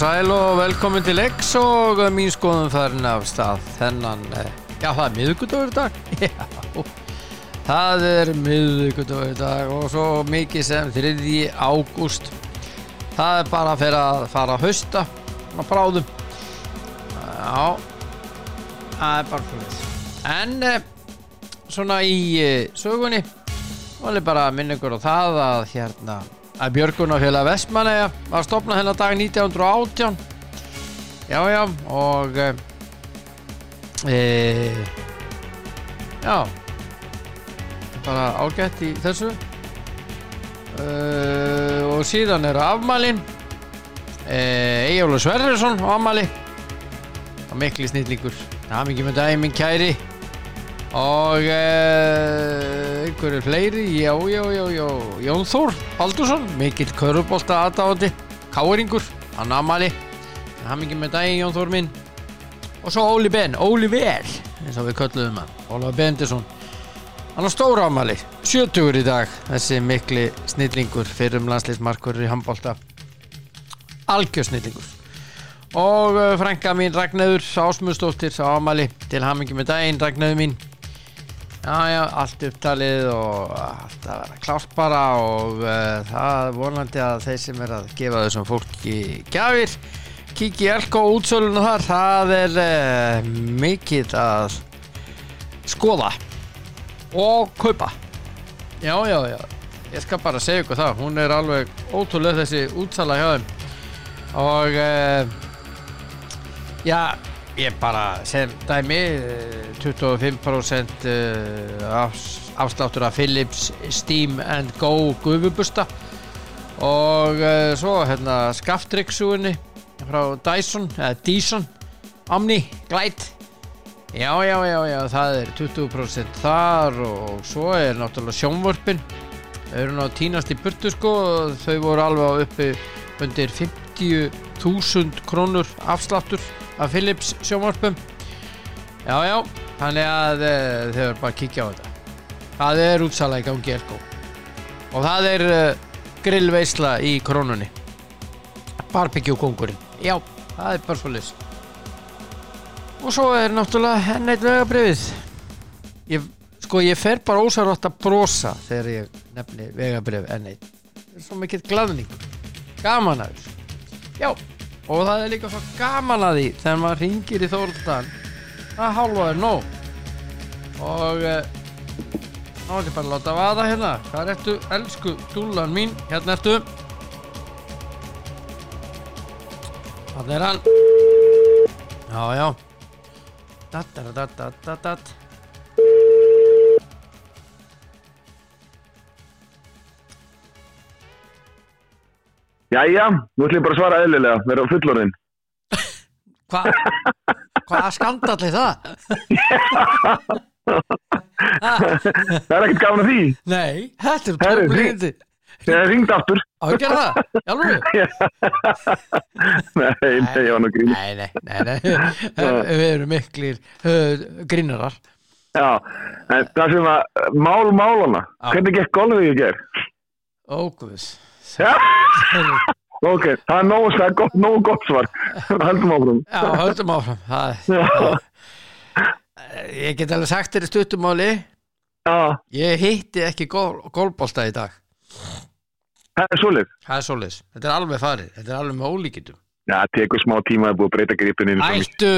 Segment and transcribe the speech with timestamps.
[0.00, 4.46] sæl og velkomin til X og mín skoðum farin af stað þennan, eh,
[4.80, 5.98] já það er miðugudagur í dag.
[6.24, 6.84] Já,
[7.66, 11.12] það er miðugudagur í dag og svo mikið sem 3.
[11.52, 12.32] ágúst.
[13.18, 16.10] Það er bara að fyrir að fara að hausta á bráðum.
[17.20, 17.76] Já
[18.96, 19.78] það er bara fyrir
[20.40, 20.82] en eh,
[21.68, 23.20] svona í eh, sögunni
[24.00, 26.22] og alveg bara að minna ykkur á það að hérna
[26.60, 30.16] að Björgunarfélag Vestmanneja var stopnað hennar dag 1918
[31.30, 32.48] já já og e,
[34.06, 34.18] e,
[36.24, 36.46] já.
[38.04, 39.28] Bara ágætt í þessu.
[40.80, 40.86] E,
[41.84, 43.20] og síðan eru afmælin.
[44.30, 46.24] Egilur Sverðarsson á afmæli.
[47.50, 48.34] Og mikli snillíkur
[48.70, 49.92] það er mikið með daginn minn kæri
[50.96, 53.84] og uh, einhverju fleiri?
[54.00, 54.86] Já, já, já, já.
[55.22, 58.10] Jón Þór Baldursson, mikill körubólta aðdáðandi,
[58.54, 59.04] káringur
[59.38, 59.90] hann amali,
[60.66, 61.90] hann mikið með daginn Jón Þór minn.
[62.80, 64.24] Og svo Óli Ben, Óli Vel
[64.66, 66.44] eins og við kölluðum hann, Óla Bendisson
[67.36, 72.74] hann á stóra amali 70 í dag, þessi mikli snillingur fyrir um landsleismarkur í handbólta
[74.10, 74.88] algjör snillingur.
[75.78, 80.56] Og uh, frænka mín Ragnæður Ásmustóttir á amali til hann mikið með daginn Ragnæður mín
[81.60, 87.26] Já, já, allt upptalið og allt að vera klárt bara og uh, það vonandi að
[87.26, 88.94] þeir sem er að gefa þessum fólki
[89.28, 89.74] gafir
[90.38, 94.56] kiki elko útsöluna þar það er uh, mikið að
[95.68, 96.14] skoða
[97.12, 97.90] og kaupa.
[98.80, 99.40] Já, já, já
[99.90, 103.48] ég skal bara segja ykkur það hún er alveg ótrúlega þessi útsala hjá þeim.
[104.40, 105.36] Og uh,
[106.88, 107.02] já
[107.60, 109.00] ég bara sem dæmi
[109.82, 111.08] 25%
[112.60, 115.84] afsláttur af Philips Steam and Go gufubusta.
[116.80, 119.52] Og uh, svo hérna skaftryggsúinni
[120.08, 121.66] frá Dyson eða Dyson
[122.30, 123.28] Omni Glide.
[124.14, 128.98] Já já já já það er 20% þar og svo er náttúrulega sjónvörpin
[129.70, 131.12] þau eru náttúrulega tínast í burtu sko
[131.62, 132.72] þau voru alveg uppi
[133.22, 136.42] undir 50.000 krónur afsláttur
[136.80, 137.98] af Philips sjónvarpum.
[139.04, 139.36] Já já,
[139.80, 140.54] þannig að e,
[140.94, 141.92] þau verður bara að kíkja á þetta.
[142.60, 144.00] Það er útsala í gangi Elko.
[144.90, 145.60] Og það er e,
[146.24, 147.70] grillveisla í krónunni.
[148.92, 150.16] Barbecue kongurinn já,
[150.56, 151.46] það er bara svolítið
[153.00, 155.04] og svo er náttúrulega henneitt vegabrifið
[156.12, 156.26] ég,
[156.66, 161.38] sko ég fer bara ósarátt að brosa þegar ég nefni vegabrif henneitt það er svo
[161.40, 162.10] mikill gladning
[162.80, 163.50] gaman að þessu.
[164.20, 164.30] Já
[164.90, 168.10] og það er líka svo gaman að því þegar maður ringir í þóruldan
[168.74, 169.76] það hálfa er nóg
[170.80, 171.34] og e,
[172.64, 173.90] þá er ég bara að láta vaða hérna.
[174.10, 175.94] Hvað ertu, elsku dúlan mín?
[176.10, 176.58] Hérna ertu.
[180.14, 180.60] Það er hann.
[182.10, 182.46] Já já.
[183.70, 184.94] Da-da-da-da-da-da
[192.70, 195.12] Jæja, nú ætlum ég bara að svara eðlilega, vera á fullorðin.
[196.50, 196.60] Hva,
[197.66, 198.72] hvað skandall er það?
[201.60, 203.24] það er ekkert gafin að því.
[203.50, 205.12] Nei, þetta er tómlindi
[205.60, 206.38] Það er ringt aftur.
[206.62, 207.12] Á ekki að það?
[207.50, 207.76] Jálfur?
[209.76, 210.92] nei, nei, ég var nú grín.
[210.94, 211.78] Nei, nei, nei, nei.
[212.70, 214.94] Við erum miklir uh, grínarar
[215.50, 215.82] Já,
[216.30, 217.00] en það sem að
[217.34, 219.58] mál málana, hvernig gekk golfið ég ger?
[220.46, 220.58] Já,
[223.00, 225.08] ok, það er nógu, gott, nógu gott svar.
[225.50, 226.20] Haldum áfram.
[226.30, 228.18] Já, höldum áfram það,
[229.74, 231.30] Ég get alveg sagt þér stuttumáli
[232.06, 232.18] já,
[232.54, 234.76] Ég hitti ekki gól, gólbolta í dag
[236.20, 236.74] það er svolít.
[236.86, 239.38] Það er svoleiðis, þetta er alveg farið Þetta er alveg með ólíkitum
[239.70, 241.52] Já, það tekur smá tíma að búið að breyta gripinu.
[241.62, 242.08] Ættu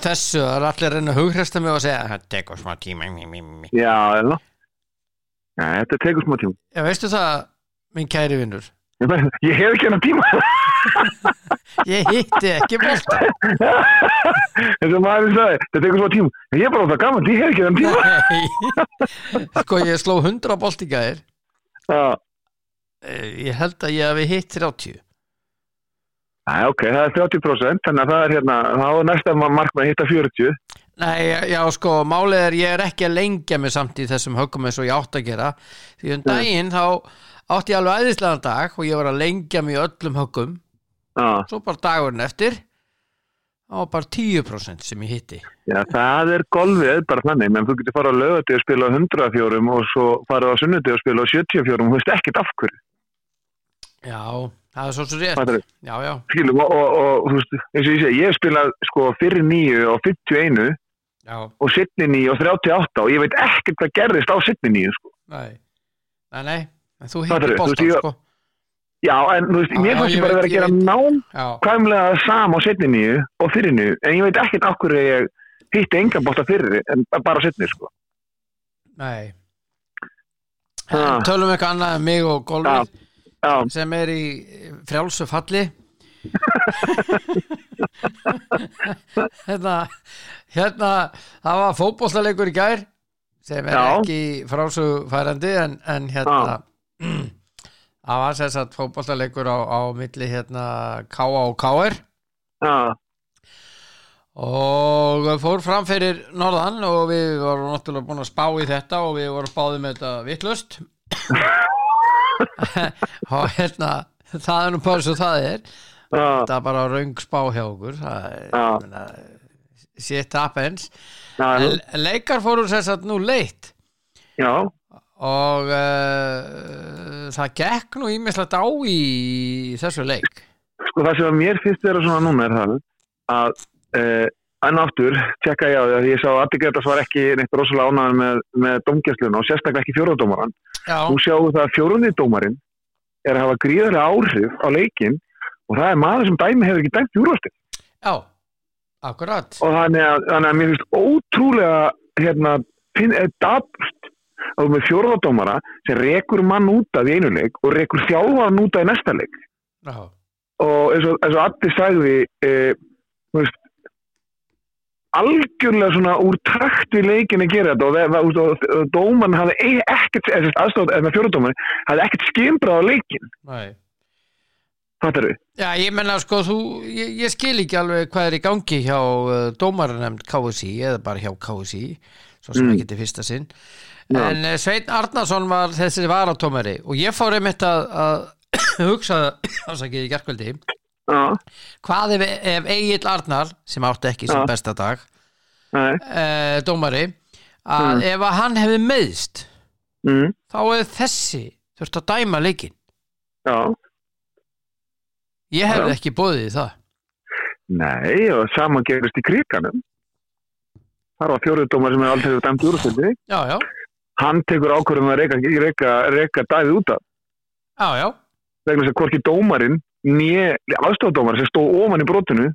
[0.00, 3.26] þessu, það er allir reyna að hughresta mig og segja Það tekur smá tíma mí,
[3.28, 3.70] mí, mí.
[3.76, 4.38] Já, eða?
[5.60, 6.56] Þetta tekur smá tíma.
[6.72, 7.44] Já, veistu það,
[7.96, 8.66] minn kæri vinnur.
[9.44, 10.24] Ég hef ekki hennar tíma.
[11.90, 12.78] Ég hitti ekki
[14.80, 16.30] eins og maður sagði, þetta tekur svo tíma.
[16.56, 17.98] Ég er bara það gaman, ég hef ekki þann tíma.
[19.66, 21.18] Sko, ég sló 100 bolt í gæðir
[21.90, 22.16] já,
[23.44, 24.96] Ég held að ég hafi hitt 30
[26.46, 29.88] Æ, ok, það er 30% þannig að það er hérna, það er næsta markmað að
[29.90, 30.50] hitta 40
[30.96, 31.20] Nei,
[31.52, 34.78] já, sko, málið er ég er ekki að lengja mig samt í þessum höggum eins
[34.80, 35.50] og ég átt að gera.
[36.00, 36.84] Því um daginn þá
[37.52, 40.56] átti ég alveg æðislegan dag og ég var að lengja mig öllum höggum.
[41.16, 42.58] Já, svo bara dagurinn eftir
[43.68, 45.38] var bara 10% sem ég hitti.
[45.66, 48.94] Já, það er golfið bara þannig, menn þú getur farið á lögati og spila á
[48.94, 52.52] 104 og svo farið á sunnuti og spila á 74 og þú veist ekkert af
[52.62, 52.78] hverju.
[54.06, 54.22] Já,
[54.76, 55.68] það er svo svo rétt.
[55.82, 58.72] Já, já, skilum, og, og, og þú veist, eins og ég segi, ég hef spilað
[58.92, 60.62] sko fyrir nýju og 51
[61.26, 64.94] já, og setni nýju og 38 og ég veit ekkert hvað gerðist á setni nýju
[65.00, 65.14] sko.
[65.34, 65.58] nei.
[66.34, 66.60] Nei, nei,
[67.00, 68.10] en þú hittir ég- sko.
[69.04, 70.84] Já, en þú veist, Já, mér fannst ég bara veit, vera að gera veit.
[70.84, 75.26] nám já, kvæmlega sama á setni nýju og nýju en ég veit ekkert okkur ég
[75.74, 77.88] hitti engan bóta fyrir en bara á setni sko.
[78.96, 79.32] nei.
[80.90, 82.88] En tölum eitthvað annað en mig og golfið
[83.44, 84.22] já, sem er í
[84.86, 85.70] frjálsu falli.
[89.46, 89.74] Hérna
[90.54, 90.90] hérna,
[91.44, 92.84] það var fótbollalegur í gær
[93.46, 93.82] sem er Já.
[94.00, 94.18] ekki
[94.50, 96.56] frásugfærandi en, en hérna
[97.00, 100.66] það var sem sagt fótbollalegur á, á milli hérna
[101.12, 101.26] K.A.
[101.46, 101.98] og K.R.
[102.64, 102.76] já,
[104.36, 109.16] og fór fram fyrir norðan og við vorum náttúrulega búin að spá í þetta og
[109.16, 110.78] við vorum spáðið með þetta vittlust
[113.36, 113.92] og hérna
[114.34, 115.70] það er nú bara svo það er.
[116.06, 119.04] Já, það er bara raung spá hjá okkur það er ég meina,
[119.96, 120.90] shit happens.
[121.36, 121.48] Já,
[121.98, 123.72] leikar fóru þess að nú leitt.
[124.36, 124.52] Já,
[125.16, 130.42] og uh, það gekk nú ímislegt á í þessu leik.
[130.90, 132.74] Sko það sem að mér finnst vera svona núna er það
[133.36, 133.54] að
[133.96, 134.26] uh,
[134.66, 137.56] enn aftur tjekka ég á því að ég sá að Addi Gretas var ekki neitt
[137.56, 140.54] rosalega ánæður með, með domgjastluna og sérstaklega ekki fjóruðdómaran
[140.86, 142.56] sjáum við það að fjóruðdómarin
[143.26, 145.18] er að hafa gríðarlega áhrif á leikin
[145.66, 147.52] og það er maður sem dæmi hefur ekki dæmt fjóruðstil
[148.06, 148.14] já,
[149.10, 149.58] akkurat.
[149.60, 151.80] Og þannig að, þannig að mér finnst ótrúlega
[152.22, 152.52] hérna,
[152.98, 154.12] finn, er dabst
[154.56, 155.56] að þú með fjóruðdómara
[155.88, 159.14] sem rekur mann út af í einu leik og rekur þjálfaran út af í næsta
[159.16, 159.38] leik
[159.86, 159.96] já,
[160.66, 162.52] og eins og, eins og Addi sagði e,
[163.32, 163.62] þú veist
[165.16, 169.86] algjörlega svona úr takt við leikin að gera þetta og, og, og dóman hafði e-
[169.94, 170.28] ekkert
[170.60, 171.56] aðstóð, eða fjóradóman
[171.88, 173.66] hafði ekkert skimbrað á leikin nei
[175.04, 175.36] fattar við?
[175.60, 178.96] Já, ég menna sko, þú, ég, ég skil ekki alveg hvað er í gangi hjá
[178.98, 181.82] uh, dómaranemnd KSI eða bara hjá KSI,
[182.44, 182.72] svo sem Mm.
[182.76, 183.44] ekki til fyrsta sinn.
[184.06, 184.20] Já.
[184.30, 188.26] En uh, Sveinn Arnarsson var þessi varatómari og ég fór einmitt að, að
[188.90, 189.16] hugsa,
[189.66, 190.52] ásakið í gerkvöldi,
[191.06, 191.20] Já,
[191.86, 192.22] hvað ef,
[192.52, 195.02] ef Egil Arnar, sem átti ekki sem besta dag,
[195.74, 197.04] uh, dómari,
[197.66, 199.42] að ef að hann hefði meðst,
[200.06, 201.42] mm, þá hefði þessi
[201.78, 202.74] þurft að dæma leikinn.
[203.46, 203.58] já,
[205.54, 205.94] Ég hefði Já.
[205.94, 206.70] ekki bóðið í það.
[207.78, 209.78] nei og saman gerist í kriganum.
[211.18, 213.56] Þar var fjóradómar sem hefur aldrei dæmt úrstöldi Já, já,
[214.22, 217.02] hann tekur ákvörðum að reyka, reyka, reyka dæðið út af
[217.76, 218.08] já, já,
[218.66, 220.54] vegna þess að hvorki dómarinn nýja
[220.86, 222.46] aðstofdómar sem stóð ofan í brotinu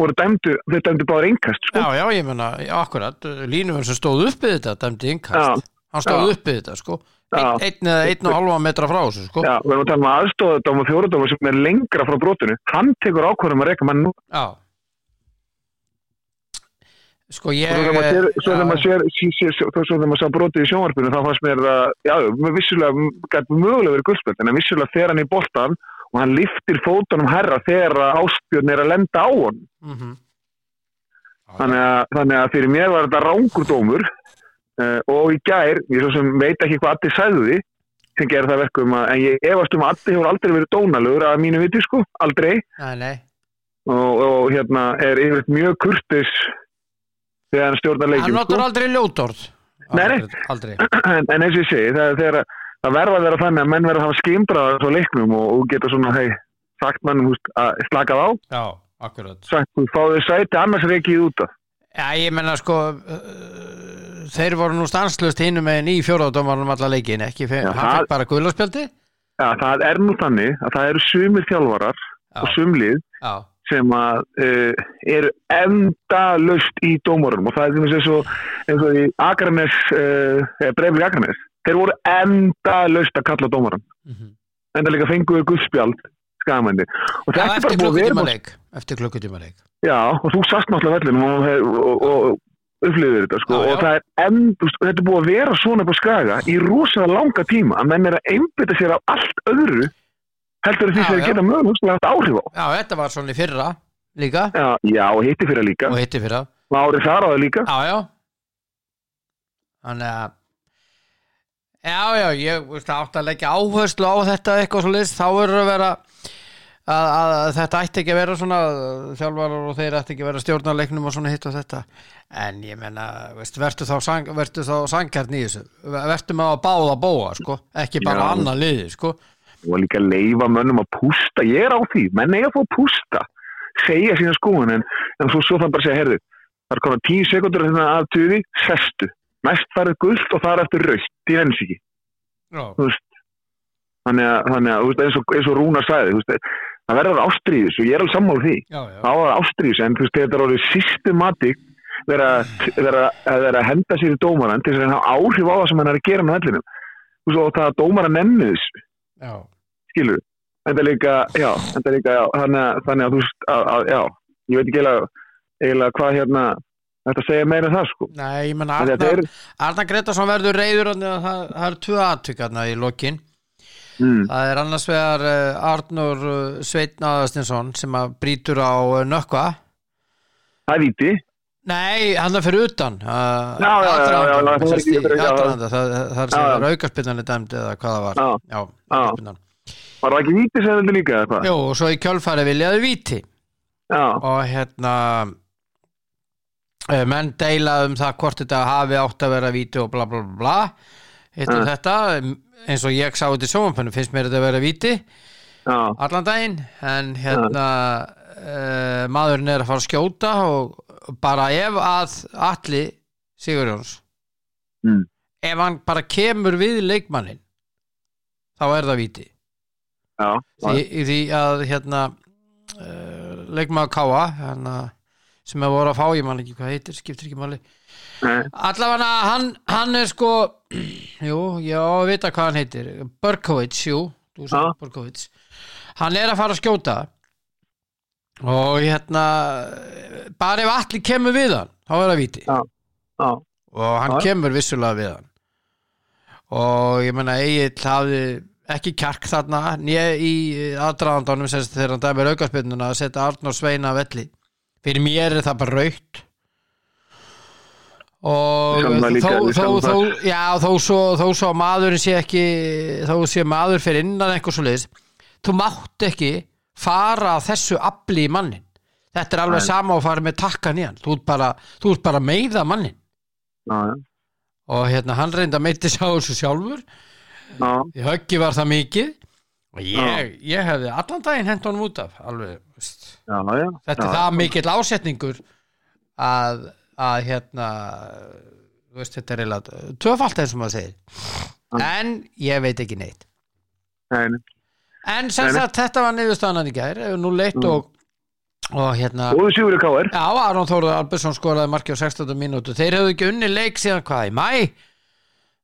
[0.00, 1.80] voru dæmdu, þau dæmdu báður einkast sko.
[1.80, 5.16] Já, já, ég menna, akkurat Línuverð sem stóð uppið þetta, dæmdi Já.
[5.16, 6.36] innkast Hann stóð Já.
[6.36, 6.96] uppið þetta, sko.
[7.32, 10.00] Einn einn eða einn og halva metra frá þessu, sko Já, við erum að tala
[10.00, 14.12] um aðstofdómar fjóradómar sem er lengra frá brotinu hann tekur ákvörðum að reyka mann nú
[14.32, 14.44] Já.
[17.32, 17.80] Sko, ég svo
[18.52, 19.04] þegar maður þegar
[19.88, 22.14] þegar sá brotið í sjónvarpinu þá fannst mér það, já,
[22.58, 25.76] vissulega gæti mögulega verið guldspöld, en að vissulega fer hann í boltan
[26.12, 30.14] og hann liftir fótunum herra þegar að áspjörn er að lenda á hann mhm.
[31.56, 36.04] þannig að, þannig að fyrir mér var þetta rángur dómur uh, og í gær, ég
[36.04, 37.60] svo sem veit ekki hvað Addi sagði
[38.20, 41.30] sem gerir það verkum að, en ég efast um að Addi hefur aldrei verið dónalögur
[41.30, 42.58] að mínu viti sko, aldrei.
[42.76, 43.14] Nei, nei,
[43.88, 46.34] og, og hérna er yfirleitt mjög kurtis
[47.52, 49.52] þegar hann stjórnar hann leikin notar sko.
[49.92, 50.20] aldrei.
[50.52, 52.42] Aldrei, en, en eins og ég segi, það,
[52.82, 55.66] það verða að vera þannig að menn verða að hafa skimbraðar svo leiknum og, og
[55.72, 56.28] geta svona, hei,
[56.82, 58.62] sagt mannum að slakað á, já,
[59.08, 59.42] akkurat.
[59.50, 61.52] Sagt, fáðu sæti annars er ekki út af.
[61.92, 63.72] Já, ég menna, sko uh,
[64.32, 68.08] Þeir voru nú stanslust hinum með ný fjóraðdómarum alla leikin, ekki Já, Hann það- fekk
[68.14, 68.84] bara guðlarspjaldi
[69.42, 72.00] Já, það er nú þannig að það eru sumir þjálfarar
[72.40, 73.32] og sumlið já,
[73.70, 78.32] sem að uh, eru endalaust í dómarum og það er eins og,
[78.66, 84.34] eins og í Akranes, uh, breyfli Akranes þeir voru endalaust að kalla dómarum mhm.
[84.78, 86.02] enda líka fenguðu guðspjald
[86.42, 86.88] skamandi
[87.26, 89.58] og þetta er bara búið Eftir klukkutíma leik.
[89.84, 92.38] Já, og þú sast náttúrulega vellinum og, og, og,
[92.82, 93.72] upplifir þetta sko, Já, já.
[93.72, 96.54] og það er end, þú veist, þetta er búið að vera svona på skaga í
[96.62, 99.90] rosalega langa tíma að menn er að einbytta sér af allt öðru
[100.66, 101.26] heldur því sem já.
[101.28, 101.44] geta
[101.92, 102.44] haft áhrif á.
[102.56, 103.70] Já, þetta var svona í fyrra
[104.18, 104.44] líka.
[104.54, 105.90] Já, já, og hitti fyrir líka.
[105.90, 106.44] og hitti fyrra.
[106.72, 107.64] Og árið þar á það líka.
[107.66, 107.98] Já, já.
[109.82, 110.38] Þannig að
[111.82, 115.62] Já, já, ég veist, átt að leggja áherslu á þetta eitthvað svo list, þá verður
[115.64, 118.58] að vera að, að, að þetta ætti ekki að vera svona
[119.18, 121.80] þjálfarar og þeir ætti ekki að vera stjórnarleiknum og svona hitt og þetta.
[122.44, 125.64] En ég menna, verður þá, vertu þá sangjarn í þessu.
[125.82, 127.58] Verður með að báða bóa, sko.
[127.82, 128.30] Ekki bara Já.
[128.36, 129.16] annan liði, sko
[129.68, 132.72] og líka leifa mönnum að pústa, ég er á því menn eiga að fá að
[132.76, 133.24] pústa,
[133.86, 134.84] segja sína skoðun en,
[135.22, 138.42] en svo, svo það bara segja, herðu það er konar tíu sekundur hérna af tuði
[138.66, 139.08] sestu,
[139.46, 141.78] næst farið gullt og það er eftir raukt í hensiki
[144.06, 146.46] þannig að, þannig að veist, eins, og, eins og Rúna sagði veist,
[146.88, 148.56] það verður ástríðis og ég er alveg sammála því.
[148.62, 148.96] Já, já.
[149.02, 151.66] það var ástríðis en veist, þetta er orðið systematik
[152.08, 152.28] vera,
[152.76, 155.82] vera, að að henda sér í dómaran til þess að hafa áhrif á það sem
[155.82, 156.70] hann er að gera með allinum
[157.22, 158.84] og það að dómaran nefnir þessu.
[159.92, 160.20] Skilur.
[160.68, 163.22] En það líka, já, en það líka já, þannig, að, þú
[163.54, 164.00] að, að, já
[164.52, 164.84] ég veit ekki
[165.62, 166.44] eiginlega, hvað hérna
[167.08, 168.08] þetta segja meira en það sko.
[168.18, 169.24] Nei, ég menna þeir-
[169.66, 173.18] Arnar Gretarsson verður reyður og það, það er tvö aðtökarna í lokin.
[174.02, 179.02] Mm, það er annars vegar uh, Arnur uh, Sveitn Aðastinsson sem að brýtur á uh,
[179.06, 179.42] nökkva.
[180.66, 181.10] Það er víti
[181.70, 182.96] Nei, hann er fyrir utan.
[183.02, 183.62] Það
[186.18, 186.70] er sem já.
[186.72, 188.16] aukarspinnan er dæmd eða hvað það var.
[188.18, 188.60] Já.
[188.90, 189.36] já
[190.02, 193.20] var það ekki víti sem þetta líka Jú, og svo í kjölfæri viljaðu víti.
[193.92, 194.94] Já, og hérna
[196.90, 200.22] eh, menn deila um það hvort þetta hafi átt að vera víti og bla bla
[200.24, 200.56] bla bla.
[201.36, 201.76] Hitt og Ja.
[201.76, 201.94] þetta
[202.66, 204.92] eins og ég sá þetta í sjómanpennu finnst mér þetta að vera víti
[205.70, 206.58] allan daginn.
[206.82, 207.66] En hérna
[208.34, 210.91] uh, maðurinn er að fara að skjóta og
[211.22, 212.16] bara ef að
[212.50, 212.82] alli
[213.42, 213.96] Sigurjóns
[214.86, 215.02] mm,
[215.42, 217.40] ef hann bara kemur við leikmannin
[218.60, 219.28] þá er það víti.
[220.22, 220.28] Já,
[220.62, 224.74] því, því að hérna uh, leikmaður Káa hérna,
[225.48, 227.58] sem er voru að fá, ég man ekki hvað heitir skiptir ekki máli.
[228.22, 230.30] Allavega hann, hann er sko
[231.28, 232.92] jú, já, að vita hvað hann heitir.
[233.24, 234.04] Burkovic, jú.
[234.38, 235.26] Burkovic
[236.00, 236.96] hann er að fara að skjóta
[238.40, 239.24] og hérna
[240.40, 242.44] bara ef allir kemur við hann þá er það víti.
[242.46, 242.58] Já.
[243.20, 243.28] já,
[243.76, 244.22] og hann Já.
[244.28, 245.28] kemur vissulega við hann.
[246.52, 248.24] Og ég menna Egil hafði
[248.72, 250.34] ekki kjark þarna nýja í
[251.50, 254.28] sagt þegar hann dæmir aukarspinnuna að setja Arnór Sveina að velli.
[254.82, 256.24] Fyrir mér er það bara raukt
[258.22, 260.98] og líka, þó, þó, þó, já, þó, svo,
[261.34, 262.42] svo að maðurinn sé ekki
[263.08, 264.84] þó sé maður fyrir innan eitthvað svo leiðis
[265.42, 266.30] þú mátt ekki
[266.78, 268.64] fara þessu afli í mannin
[269.12, 270.98] þetta er alveg sama að fara með takkan í hann.
[271.02, 271.48] Þú ert bara,
[271.82, 272.94] þú ert bara meiða mannin
[273.68, 273.96] já, já,
[274.72, 276.84] og hérna hann reyndi að meiti sá þessu sjálfur.
[277.60, 279.10] Já, í höggi var það mikið.
[279.72, 284.68] Og ég, ég hefði allan daginn hent honum út af alveg, þetta er það mikill
[284.68, 285.38] ásetningur
[286.20, 286.66] að,
[287.00, 287.68] að hérna
[288.92, 291.22] veist, þetta er eiginlega tvöfalt eins og maður segir.
[291.80, 293.24] En ég veit ekki neitt.
[294.12, 294.40] Nei, nei.
[295.06, 297.68] En sem sagt þetta var niðurstaðan í gær nú leitt Mm.
[297.70, 297.88] og
[298.72, 300.08] og hérna Góðu sigur í K.R.
[300.14, 302.30] Já, Aron Þóruð Albersson skoraði marki á 16.
[302.38, 304.48] mínútu þeir hefðu ekki unni leik síðan hvað í mæ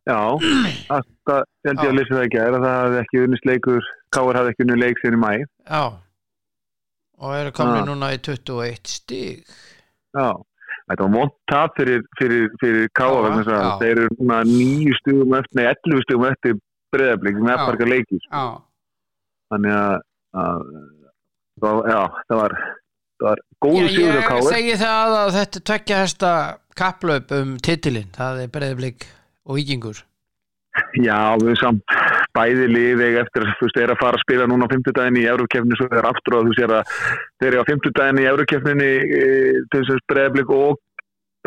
[0.08, 0.18] Já,
[0.88, 4.36] það held ég að lýsa það ekki að það hafði ekki unnist leikur K.R.
[4.40, 5.82] hafði ekki unnið leik síðan í mæ Já
[7.18, 7.86] og eru komin Já.
[7.88, 9.42] núna í 21 stig
[10.18, 10.28] Já,
[10.90, 13.78] þetta var mónt tap fyrir, fyrir, fyrir að já.
[13.82, 16.58] þeir eru núna nýju stugum eftir, nei, 11 stugum eftir
[16.94, 17.64] breðablík með Já.
[17.66, 18.30] marga leiki sko.
[18.32, 18.44] Já,
[19.52, 19.94] þannig að,
[20.42, 20.66] að
[21.62, 22.58] það, já, það var
[23.22, 26.32] var góðu Já, sigur á ég segi það að þetta tveggja hesta
[26.78, 29.08] kapplaup um titilinn, það er breyðblik
[29.48, 30.04] og vikingur
[31.02, 31.94] Já, við samt
[32.36, 35.24] bæði liðið eftir að þú er að fara að spila núna á 50 daginn í
[35.26, 36.92] Eurokefni svo er aftur og þú sér að
[37.40, 39.24] þeir eru á 50 daginn í Eurokefninni e,
[39.72, 40.84] til þess að breyðablik og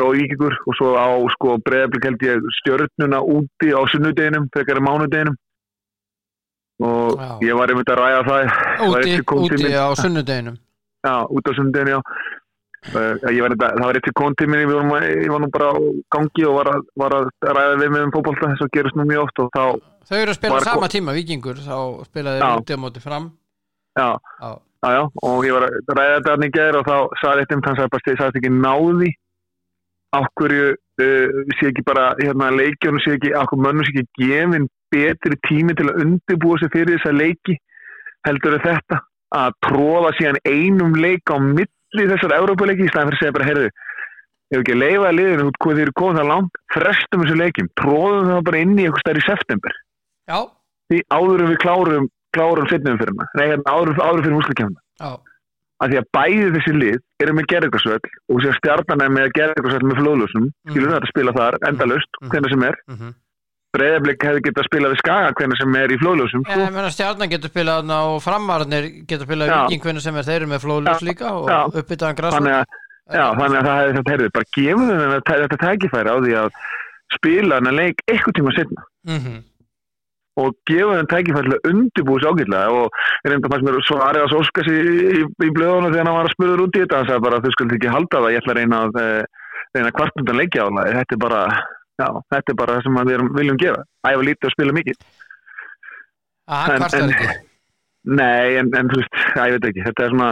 [0.02, 4.86] og vikingur og svo á sko breyðablik held ég stjörnuna úti á sunnudeginum, þegar er
[4.88, 5.36] mánudeginum
[6.82, 7.30] og Já.
[7.48, 8.54] ég var einmitt að ræða það.
[8.90, 10.56] Úti, úti á sunnudeginum.
[11.06, 12.00] Já, út á sunnudeginu, já.
[12.82, 15.48] Uh, ég var þetta, það var eitt til kontíminni við vorum, að- ég var nú
[15.54, 15.74] bara á
[16.16, 19.04] gangi og var að, var að ræða við með um fótbolta þess að gerist nú
[19.06, 19.62] mjög oft og þá,
[20.10, 21.76] Þau eru að spila Var- sama tíma, vikingur þá
[22.10, 23.28] spilaði þeir úti á móti fram.
[23.94, 24.08] Já,
[24.42, 24.50] Já,
[24.82, 27.62] Já, og ég var að ræða þetta hann í gær og þá sagði eitt um
[27.62, 29.10] þannig að bara sagði ekki náði
[30.16, 34.26] af hverju uh, sé ekki bara hérna leikjónu sé ekki, af hverju mönnum sé ekki
[34.26, 37.56] gefin betri tími til að undirbúa sig fyrir þessa leiki
[38.28, 39.00] heldur er þetta?
[39.32, 43.48] Að tróða síðan einum leik á milli þessar Európa-leiki í staðan fyrir að segja bara,
[43.48, 43.70] heyrðu
[44.52, 47.36] ef ekki að leifa að liðinu út hvað þeir eru komið það langt frestum þessu
[47.40, 49.78] leikim, tróðum það bara inn í eitthvað stær í september.
[50.28, 50.40] Já,
[50.92, 54.80] því áður en við klárum klárum setnum fyrir hana, nei, hérna, áður, áður fyrir múslakefna
[55.02, 55.10] já,
[55.82, 59.86] að því að bæði þessi lið eru með gerðingarsvöld og sér stjarnan er með gerðingarsvöld
[59.90, 60.94] með flóðlösum, skilur Mhm.
[60.94, 62.30] það að spila þar endalust, Mhm.
[62.30, 62.76] hvernig sem er.
[62.92, 63.14] Mhm.
[63.72, 66.90] Breyðablik hefði getað að spila við skaga hvernig sem er í flóðlösum Já, ég meina
[66.92, 70.22] stjarnan getur spilað og framarnir getur spilað viking hvernig sem er.
[70.28, 71.08] Þeir eru með flóðljus Já.
[71.08, 72.64] líka og uppbyttaðan græs þannig að,
[73.16, 76.50] já, þannig að það hefði þetta herðið bara gefur þeim þetta, tækifæri á því að
[77.16, 79.42] spila hana leik eitthvað tíma setna
[80.40, 82.70] og gefa þeim tækifærslega undirbúis ágætlega.
[82.72, 84.78] Og reynda fannst mér svarið að sóskas í,
[85.18, 87.00] í, í blöðunum þegar hann var að spurður út í þetta.
[87.02, 89.22] Hann sagði bara þau skuldi ekki halda það ég ætla að reyna að eh,
[89.76, 91.42] reyna kvartmyndan leikja á það þetta er bara,
[92.02, 95.00] já, þetta er bara það sem við erum, viljum gefa, æfa lítið og spila mikið.
[96.52, 97.40] Að hann En- kvartar ekki.
[98.02, 99.82] Nei, en, en þú veist, já, ég veit ekki.
[99.86, 100.30] Þetta er svona,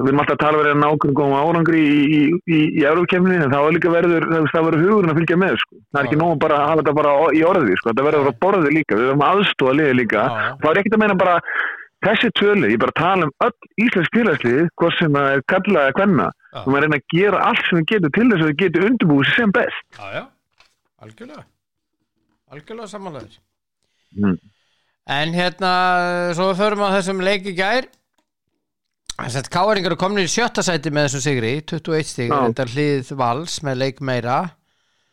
[0.00, 3.36] við erum alltaf að tala verið að nákvæm góðum árangri í, í, í, í Európkemni,
[3.36, 5.78] en það var líka verður það, það verður hugurinn að fylgja með, sko.
[5.82, 7.90] Það er ekki nóg bara að hafa þetta bara í orði, sko.
[7.90, 10.26] Þetta verður að borði líka, við verðum aðstóða liði líka.
[10.62, 11.36] Það er ekkert að meina bara
[12.02, 15.46] þessi tölu, ég er bara að tala um öll íslensk félagslið, hvort sem það er
[15.52, 16.58] kalla eða kvenna, Já.
[16.64, 19.32] og maður reyna að gera allt sem við getum til þess að við getum undirbúið
[19.36, 19.84] sem best.
[20.00, 20.24] Já, já,
[21.04, 21.44] algjörlega.
[22.52, 23.38] Algjörlega samanlegaður
[24.18, 24.36] mm.
[25.16, 25.72] en hérna,
[26.36, 27.88] svo við förum á þessum leik í gær
[29.18, 33.58] Káringar er komin í sjötta sæti með þessum sigri 21 stig, þetta er hlið vals
[33.66, 34.38] með leik meira.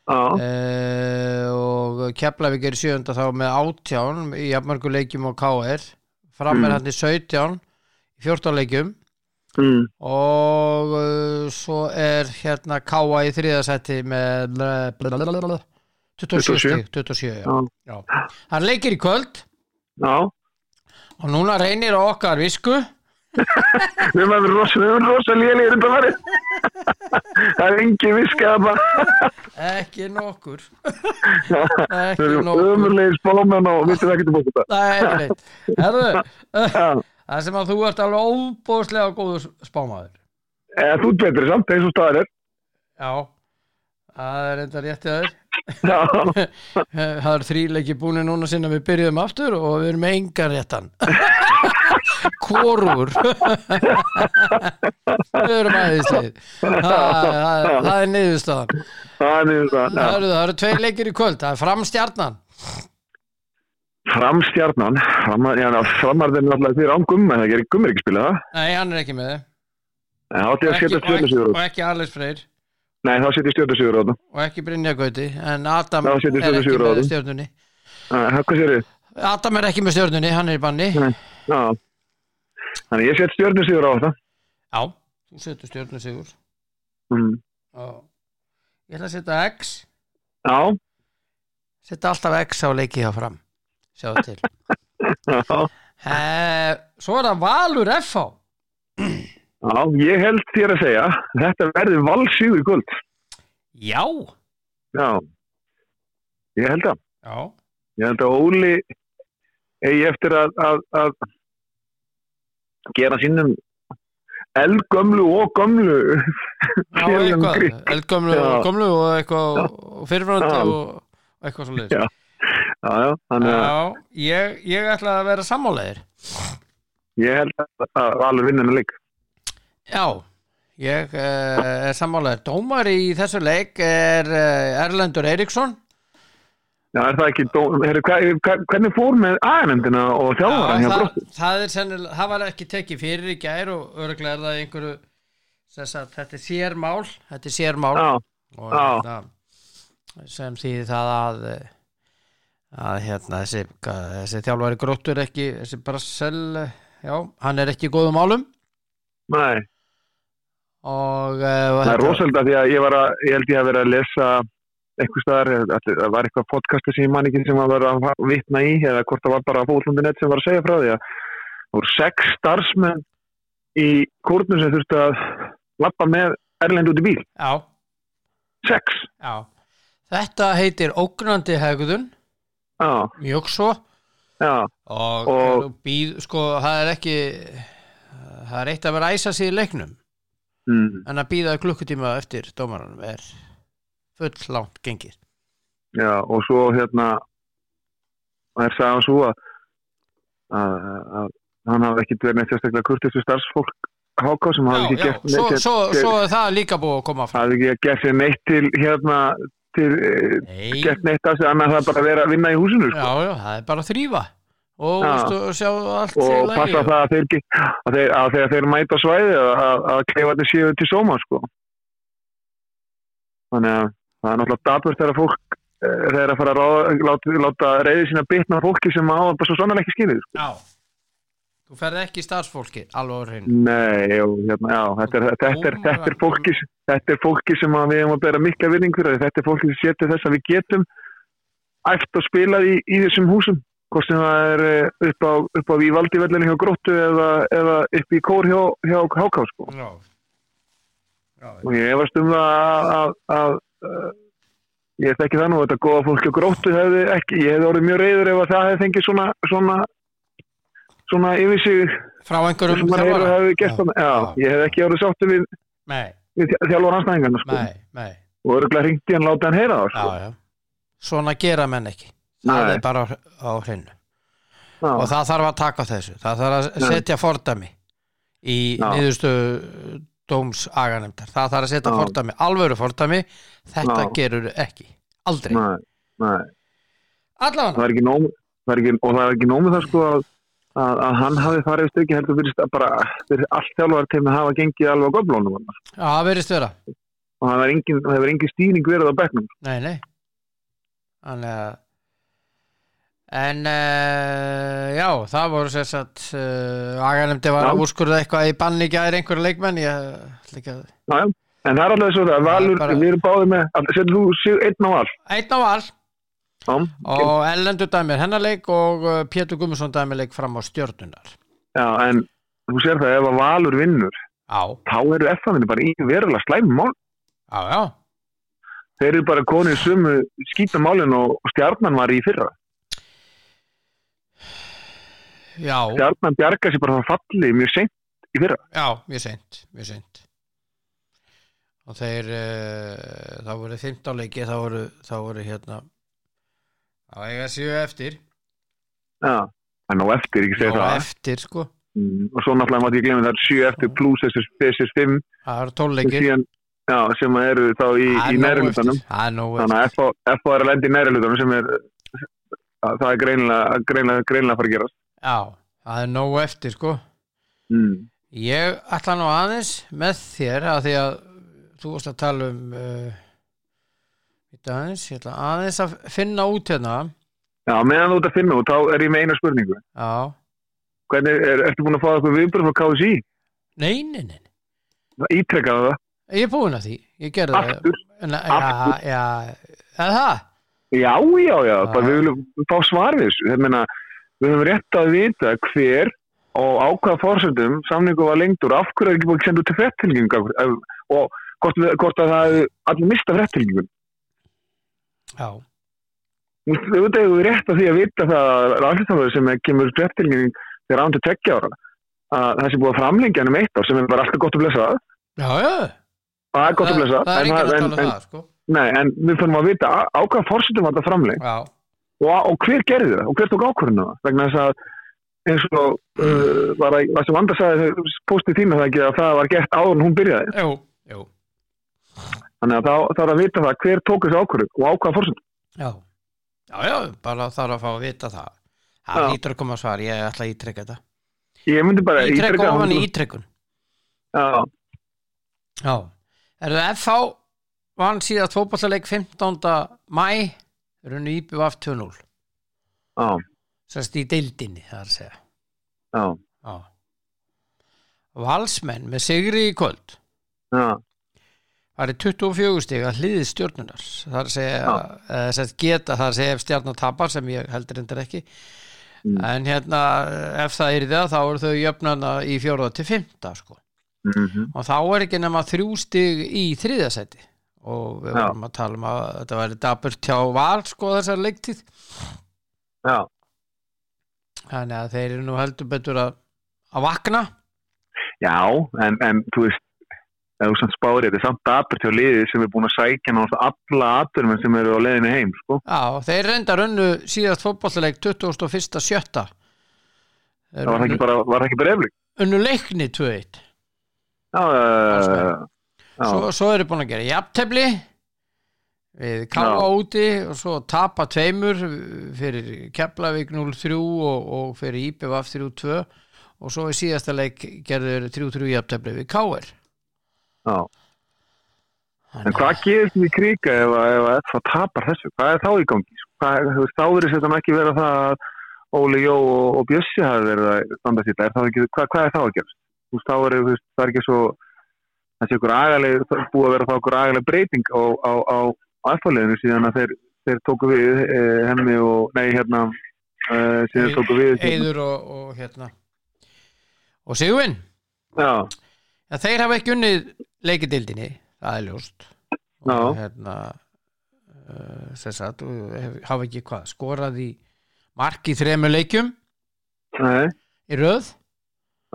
[0.10, 5.84] Uh, og Keflavík er í sjönda þá með átján í jafnmörgu leikjum og KR
[6.34, 6.74] fram er Mm.
[6.80, 7.60] hann í 17
[8.18, 8.96] í 14 leikjum.
[9.60, 9.88] Mm.
[10.06, 14.54] og uh, svo er hérna Káa í þriðasætti með
[15.00, 15.58] blablabla,
[16.22, 17.68] 27 stig 27, já.
[17.90, 17.98] Já.
[18.54, 19.42] hann leikir í kvöld.
[20.00, 20.30] Já.
[21.20, 22.78] Og núna reynir okkar visku
[23.38, 24.54] Við alveg
[25.06, 26.08] rosa, lélegir þetta var
[27.60, 28.16] Það er engin
[28.64, 28.76] bara
[29.70, 30.64] ekki nokkur.
[31.54, 32.64] Ekki nokkur.
[32.74, 35.38] ömurlegir spámenn og við veitum ekkert um okkur þetta það er ekki
[36.74, 36.88] Já.
[37.30, 40.14] það sem að þú ert alveg óbóðslega góður spámaður.
[40.80, 42.20] Eða, Þú betri samt, eins og staðar
[43.00, 43.12] já
[44.20, 45.39] það er enda rétt að Já, þér
[47.24, 50.90] það er þríleiki búin núna sinna við byrjuðum aftur og við erum með engan réttan.
[52.44, 53.10] Hvorur
[55.40, 58.70] Við erum aðeinsleið það, er niðurstaðan.
[59.20, 59.48] Það er
[60.44, 61.40] eru, tveir leikir í kvöld.
[61.42, 62.40] Það er framstjarnan.
[64.10, 64.96] Framstjarnan.
[65.26, 69.04] Framarðin er alltaf því rángum en það gerir gummir ekki spila það Nei, hann er
[69.04, 69.36] ekki með.
[70.30, 72.40] Þið og ekki Alex Freyr
[73.08, 74.16] Nei, þá setja ég stjórnusíður á það.
[74.36, 77.04] Og ekki Brynja Gauti en Adam er setjum ekki með það.
[77.08, 77.46] stjörnunni
[78.10, 78.90] Hvað sér þið?
[79.30, 80.90] Adam er ekki með stjörnunni, hann er í banni.
[81.00, 81.14] Nei.
[81.48, 81.62] Já.
[82.90, 84.20] Þannig ég set stjórnusíður á það.
[84.70, 84.82] Já,
[85.32, 86.34] þú setur stjörnu sigur
[87.16, 87.32] mm.
[88.90, 89.74] Ég ætla að setja X.
[90.50, 90.60] Já,
[91.90, 93.40] setja alltaf X á leiki hjá fram.
[93.98, 94.38] Sjáðu til.
[95.30, 95.62] Já.
[96.10, 98.28] Eh, Svo er það Valur FH
[99.60, 102.94] Já, ég held þér að segja Þetta verður valsíður í kvöld.
[103.90, 104.04] Já.
[104.96, 105.10] Já.
[106.60, 107.38] Ég held að Já,
[108.00, 108.74] Ég held að Óli
[109.84, 111.12] eigi eftir að, að, að
[112.98, 113.52] gera sínum
[114.60, 117.68] eldgömlu og gömlu já eitthvað.
[117.94, 119.60] Eldgömlu og gömlu og eitthvað
[120.10, 121.04] fyrirfröndi og,
[121.46, 122.08] eitthvað svo leiðis Já.
[122.80, 123.78] Já, já, þannig Já,
[124.24, 125.98] ég, ég ætla að vera sammálaðir.
[127.20, 128.94] Ég held að, alveg vinna með leik.
[129.90, 130.06] Já,
[130.80, 135.76] ég uh, er sammálaðir Dómar í þessu leik er uh, Erlendur Eiríksson.
[136.90, 140.88] Já, er það ekki, dó, heru, hva, hva, hvernig fór með aðenemdina og þjálfara hjá
[140.88, 141.26] það, Gróttu?
[141.36, 144.94] það, sennilega, það var ekki tekið fyrir í gær og örgulega er það einhverju
[145.76, 148.08] þess að þetta er sérmál þetta er sérmál Já,
[148.58, 148.80] og já.
[148.88, 149.18] hérna,
[150.34, 151.68] sem þýði það að eh,
[152.90, 156.42] að hérna þessi, þessi þjálfari gróttur ekki þessi Brassel,
[157.06, 158.48] já, hann er ekki í góðum málum.
[159.34, 159.62] Nei,
[160.84, 163.84] og, uh, og það er rosalega því að ég að, ég held ég að vera
[163.84, 164.30] að lesa
[165.00, 165.52] eitthvað staðar,
[165.88, 169.04] það var eitthvað podcasti sem ég man ekki sem að vera að vitna í eða
[169.08, 172.32] hvort það var bara fólklundi.net sem var að segja frá því að það voru sex
[172.36, 173.04] starfsmenn
[173.80, 173.90] í
[174.28, 175.24] kórnum sem þurftu að
[175.86, 177.52] lappa með Erlend út í bíl, já,
[178.68, 178.98] sex.
[179.24, 179.46] Já.
[180.12, 182.10] Þetta heitir ógnandi hegðun.
[183.22, 183.70] Mjög svo.
[184.40, 187.16] Já, og, Og- býð, sko, það er ekki
[188.50, 189.96] það er eitt að vera æsa sig í leiknum
[190.70, 193.24] mm, en að býða klukkutíma eftir dómaranum er
[194.20, 195.18] full langt gengið.
[195.98, 197.16] Já og svo hérna
[198.60, 199.46] er sagðan svo að,
[200.54, 200.74] að,
[201.22, 201.30] að
[201.70, 205.46] hann hafði ekkit verið neitt sérstaklega kurtistu starfsfólk háká sem hafði ekki já, gert svo,
[205.46, 207.46] neitt svo, svo er það líka búið að koma fram.
[207.46, 209.20] Hafði ekki gert sér neitt til hérna
[209.78, 212.60] til, eh, Nei, gert neitt af sig annað það bara að vera að vinna í
[212.60, 213.00] húsinu sko.
[213.00, 214.24] já, já, það er bara að þrýfa
[214.80, 215.12] og Já.
[215.12, 217.42] veistu, sjá allt og passa það að þeir,
[217.84, 221.42] að þeir að þegar þeir mæta svæði að, að, að kleifarnir séu til sóma sko.
[223.52, 223.88] þannig að
[224.24, 228.10] það er náttúrulega daburt þegar fólk eh, þegar að fara að ráða, láta, láta reyði
[228.10, 230.32] sína bitna fólki sem á bara svo sannlega ekki skilið sko.
[230.40, 230.50] Já,
[231.68, 235.82] þú ferð ekki starfsfólki alveg á hreinu Nei, og, hérna, já, þetta, er, þetta, er,
[235.90, 236.60] þetta, er fólki,
[236.94, 239.74] þetta er fólki sem að við hefum að bera mikla vinning fyrir þetta er fólki
[239.74, 240.92] sem setur þess að við getum
[241.90, 245.74] æft og spilað í, í þessum húsum hvort sem það er eh, upp á, upp
[245.74, 249.70] á Vívaldi vellinu hjá Gróttu eða, eða upp í Kór hjá, hjá Háká sko.
[249.74, 249.90] Já.
[251.40, 253.54] Já, og ég efast um það að, að, að,
[253.90, 254.10] að
[255.00, 258.02] ég þekki það nú þetta góða fólk á Gróttu hefði ekki, ég hefði orðið mjög
[258.04, 259.78] reyður ef að það hefði fengið svona svona,
[261.14, 261.98] svona yfir sig
[262.28, 263.40] frá einhverjum þjálfara?
[263.96, 264.12] já,
[264.44, 265.48] ég hefði ekki orðið sáttu við,
[266.42, 267.56] við þjálfur hansnæðingarna sko.
[267.56, 268.12] nei, nei.
[268.44, 270.20] og örgulega hringti hann láta hann heyra það Já, sko.
[270.26, 270.30] já.
[271.00, 272.12] Svona gera menn ekki.
[272.46, 272.74] Það Nei.
[272.76, 273.08] er bara á,
[273.44, 273.92] á hreinu.
[274.80, 274.92] Já.
[274.96, 276.14] Og það þarf að taka þessu.
[276.22, 277.68] Það þarf að setja fordæmi
[278.48, 278.86] í Já.
[278.96, 279.32] niðurstu
[280.30, 281.28] dóms aganemdar.
[281.34, 281.98] Það þarf að setja Já.
[282.00, 283.20] fordæmi, alvöru fordæmi.
[283.74, 284.12] Þetta Já.
[284.16, 284.88] gerur ekki.
[285.28, 285.56] Aldrei.
[285.58, 285.78] Nei,
[286.24, 286.38] nei.
[287.40, 287.76] Allavega.
[287.76, 288.24] það er ekki nóg
[288.70, 290.24] það ekki, og það er ekki nóg með það sko að,
[290.84, 292.90] að, að hann hafi farið í stöki heldur fyrir sta- bara
[293.30, 295.76] fyrir allt þjálfar til að hafa gengið alveg á þarna.
[295.96, 296.70] Já, það verðist vera.
[297.40, 299.96] og það er engin, hefur engin stýning verið á bekknum Nei, nei.
[301.24, 301.78] Þannig að
[303.30, 308.88] En uh, já, það voru sér satt uh, aganemdi var að úrskurða eitthvað í banni
[308.90, 311.28] gæri einhverju leikmenn ég að Já, já.
[311.70, 314.24] en það er alveg svo það, Valur, bara- við erum báðið með all- setur þú
[314.42, 315.12] sig einn á val?
[315.38, 315.86] Einn á val.
[316.70, 321.30] Og Ellendur dæmir hennar leik og uh, Pétur Gummarsson dæmir leik fram á stjörnunar
[321.78, 322.26] já, en
[322.70, 324.18] þú sér það ef að Valur vinnur
[324.50, 327.82] Já, þá eru F-fanninni bara í verulega slæmum já, já.
[329.00, 330.16] Þeir eru bara konið sumu
[330.56, 332.50] skítamálin og og stjarnan var í fyrra
[334.40, 337.94] Já, stjarnan bjarga sér bara það falli mjög seint
[338.36, 338.58] í fyrra.
[338.76, 340.22] Já, mjög seint Mjög seint.
[341.90, 345.80] Og þeir uh, þá voru 15 leiki þá voru, þá voru hérna
[347.10, 348.20] þá eiga sjö eftir.
[349.26, 349.36] Já,
[349.90, 351.02] er ná eftir, ekki segja það.
[351.02, 351.66] eftir sko.
[351.98, 352.28] Mm.
[352.38, 354.22] og svo náttúrulega mátti ég glemja það er 7 eftir pluss
[354.62, 355.16] þessir 5
[355.48, 356.28] Það eru 12 leikir.
[356.90, 359.90] Já, sem eru þá í, í nóg þannig að
[360.36, 361.68] FH er að lenda í næri hlutanum sem er
[362.86, 365.38] það er greinilega að fara að gerast Já,
[365.86, 366.96] það er nóg eftir sko
[367.74, 367.96] mm.
[368.40, 371.16] Ég ætla nú aðeins með þér að því að
[371.82, 373.16] þú varst að tala um uh,
[374.70, 376.98] aðeins, ég ætla aðeins að finna út hérna
[377.70, 380.12] já, meðan þú ert að finna út, þá er ég með eina spurningu Já,
[381.14, 383.12] hvernig, er, ertu búin að fá eitthvað viðbröð frá KSI?
[383.82, 385.98] nei, nei, nei Ítrekkaðu það?
[386.38, 387.98] Ég er búinn að því, ég gerði Aftur?
[387.98, 389.10] það Nei, Já, Aftur?
[389.10, 389.24] já,
[389.98, 390.46] eða það
[390.90, 391.80] Já, já, já, Já.
[391.94, 393.82] bara við viljum fá svar við þessu Þeir meina,
[394.40, 396.12] við höfum rétt að vita hver
[396.60, 399.70] og á hvaða fórsöndum samningu var lengdur, af hverju er ekki búin að senda út
[399.70, 402.56] til fréttilgingu og hvort, hvort að það
[402.92, 403.86] allir mista fréttilgingu
[405.38, 405.50] Já,
[406.70, 410.52] Við veitum við rétt að því að vita það að ráðlýstaföður sem kemur fréttilgin
[410.90, 411.70] þegar án til tveggja ára
[412.40, 414.58] að það sé búið að framlengja hann um eitt ár sem er bara alltaf gott
[414.58, 414.88] að blessa
[415.40, 415.74] já, já.
[416.54, 418.44] Það er gott að blessa Það er enginn að tala um það sko.
[418.70, 421.56] Nei, en við fyrir að vita á, á hvaða fórsöndum var þetta framleng Já,
[422.20, 423.26] og, og hver gerði það?
[423.32, 424.86] Og hver tók ákvörðinu það vegna þess að
[425.50, 427.90] eins og uh, var að, það sem Vanda sagði
[428.30, 430.54] postið þínu það ekki að það var gert áður en hún byrjaði.
[430.60, 430.74] Jú,
[431.14, 431.24] jú.
[432.60, 435.46] Þannig að þá er að vita það hver tók þessu ákvörðu og á hvaða fórsöndum
[435.80, 435.90] Já,
[436.70, 438.50] já, já, bara þarf að fá að vita það.
[439.10, 439.30] Það Já.
[439.34, 440.98] lítur að koma að svar, ég ætla að ítrekka þetta.
[441.70, 443.42] Ég myndi bara Ítrekka ítreka- ofan í ítrekkun
[444.36, 444.64] já,
[445.80, 445.96] Já,
[446.62, 447.16] er það FH
[448.00, 449.58] vann síðast fótballaleik 15.
[450.12, 450.28] mæ
[451.08, 452.10] runni IBVF 2-0
[453.20, 453.30] já,
[453.90, 455.36] sérst í deildinni það er að segja.
[456.16, 456.24] Já,
[456.66, 456.76] Já.
[458.40, 460.18] Valsmenn með sigri í kvöld.
[460.76, 461.00] Já,
[462.00, 464.94] var í 24 stig að hliði stjórnunar það er að segja,
[465.40, 468.44] eða sett geta það er að segja ef stjarnar tapar sem ég heldur endur ekki.
[469.20, 469.36] Mm.
[469.44, 470.02] en hérna
[470.64, 473.76] ef það er það þá eru þau jöfnana í fjóra til fymta sko.
[474.24, 477.42] mhm, og þá er ekki nema þrjú stig í þriðasæti
[477.88, 481.84] og við vorum að tala um að þetta væri daburt hjá val sko þessar leiktíð.
[483.08, 483.20] Já.
[484.70, 486.34] Þannig að þeir eru nú heldur betur að,
[486.94, 487.44] að vakna.
[488.44, 488.58] Já,
[489.06, 489.86] en, en þú veist
[490.60, 493.36] ef þú samt spárið, þetta er samt dapurt hjá liði sem er búin að sækja
[493.36, 495.80] náttúrulega alla aðdurum sem eru á leiðinu heim, sko.
[495.80, 499.00] Já, þeir reyndar unnu síðast fótballleik 21.
[499.06, 499.46] sjötta.
[500.76, 502.16] Það var það ekki bara, var það bara eflik.
[502.44, 503.60] unnu leikni 2-1
[504.50, 504.76] Já, uh,
[505.30, 505.48] já,
[506.28, 507.86] svo, svo eru búin að gera jafntefli
[509.20, 509.66] við Já.
[510.00, 511.80] úti og svo tapa tveimur
[512.40, 515.98] fyrir Keflavík 0-3 og, og fyrir IPVF 3-2
[516.60, 519.68] og svo í síðasta leik gerður 3-3 jafntefli við káir
[520.68, 520.78] já.
[522.46, 525.32] En hvað gerist við kríka ef, að- að það tapar þessu?
[525.34, 526.18] Hvað er þá í gangi?
[526.40, 528.44] þú veist, þá verður þetta ekki vera það að
[529.00, 531.48] Óli Jó og, og Bjössi hafi verið að standa sýta.
[531.56, 532.78] Það hvað, hvað er þá að gerast?
[533.10, 534.38] Þú er, þú veist, það er ekki svo
[535.40, 538.60] það sé ykkur agaleg, það búið að vera þá ykkur agaleg breyting á, á, á,
[539.14, 540.16] aðfáliðinu síðan að þeir,
[540.50, 545.54] þeir tóku við eh, hemmi og, nei, hérna uh, síðan tóku við Eiður og, og
[545.60, 545.90] hérna.
[547.30, 547.78] Og Sigurvin?
[548.40, 548.52] Já,
[549.30, 550.20] ja, þeir hafa ekki unnið
[550.66, 552.28] leikidildinni það er ljóst.
[552.80, 552.96] Já.
[552.96, 553.56] og hérna
[554.72, 557.50] uh, og hef- hafa ekki hvað skorað í
[558.20, 559.34] mark í þremur leikjum?
[560.20, 560.48] Nei,
[560.90, 561.34] í röð?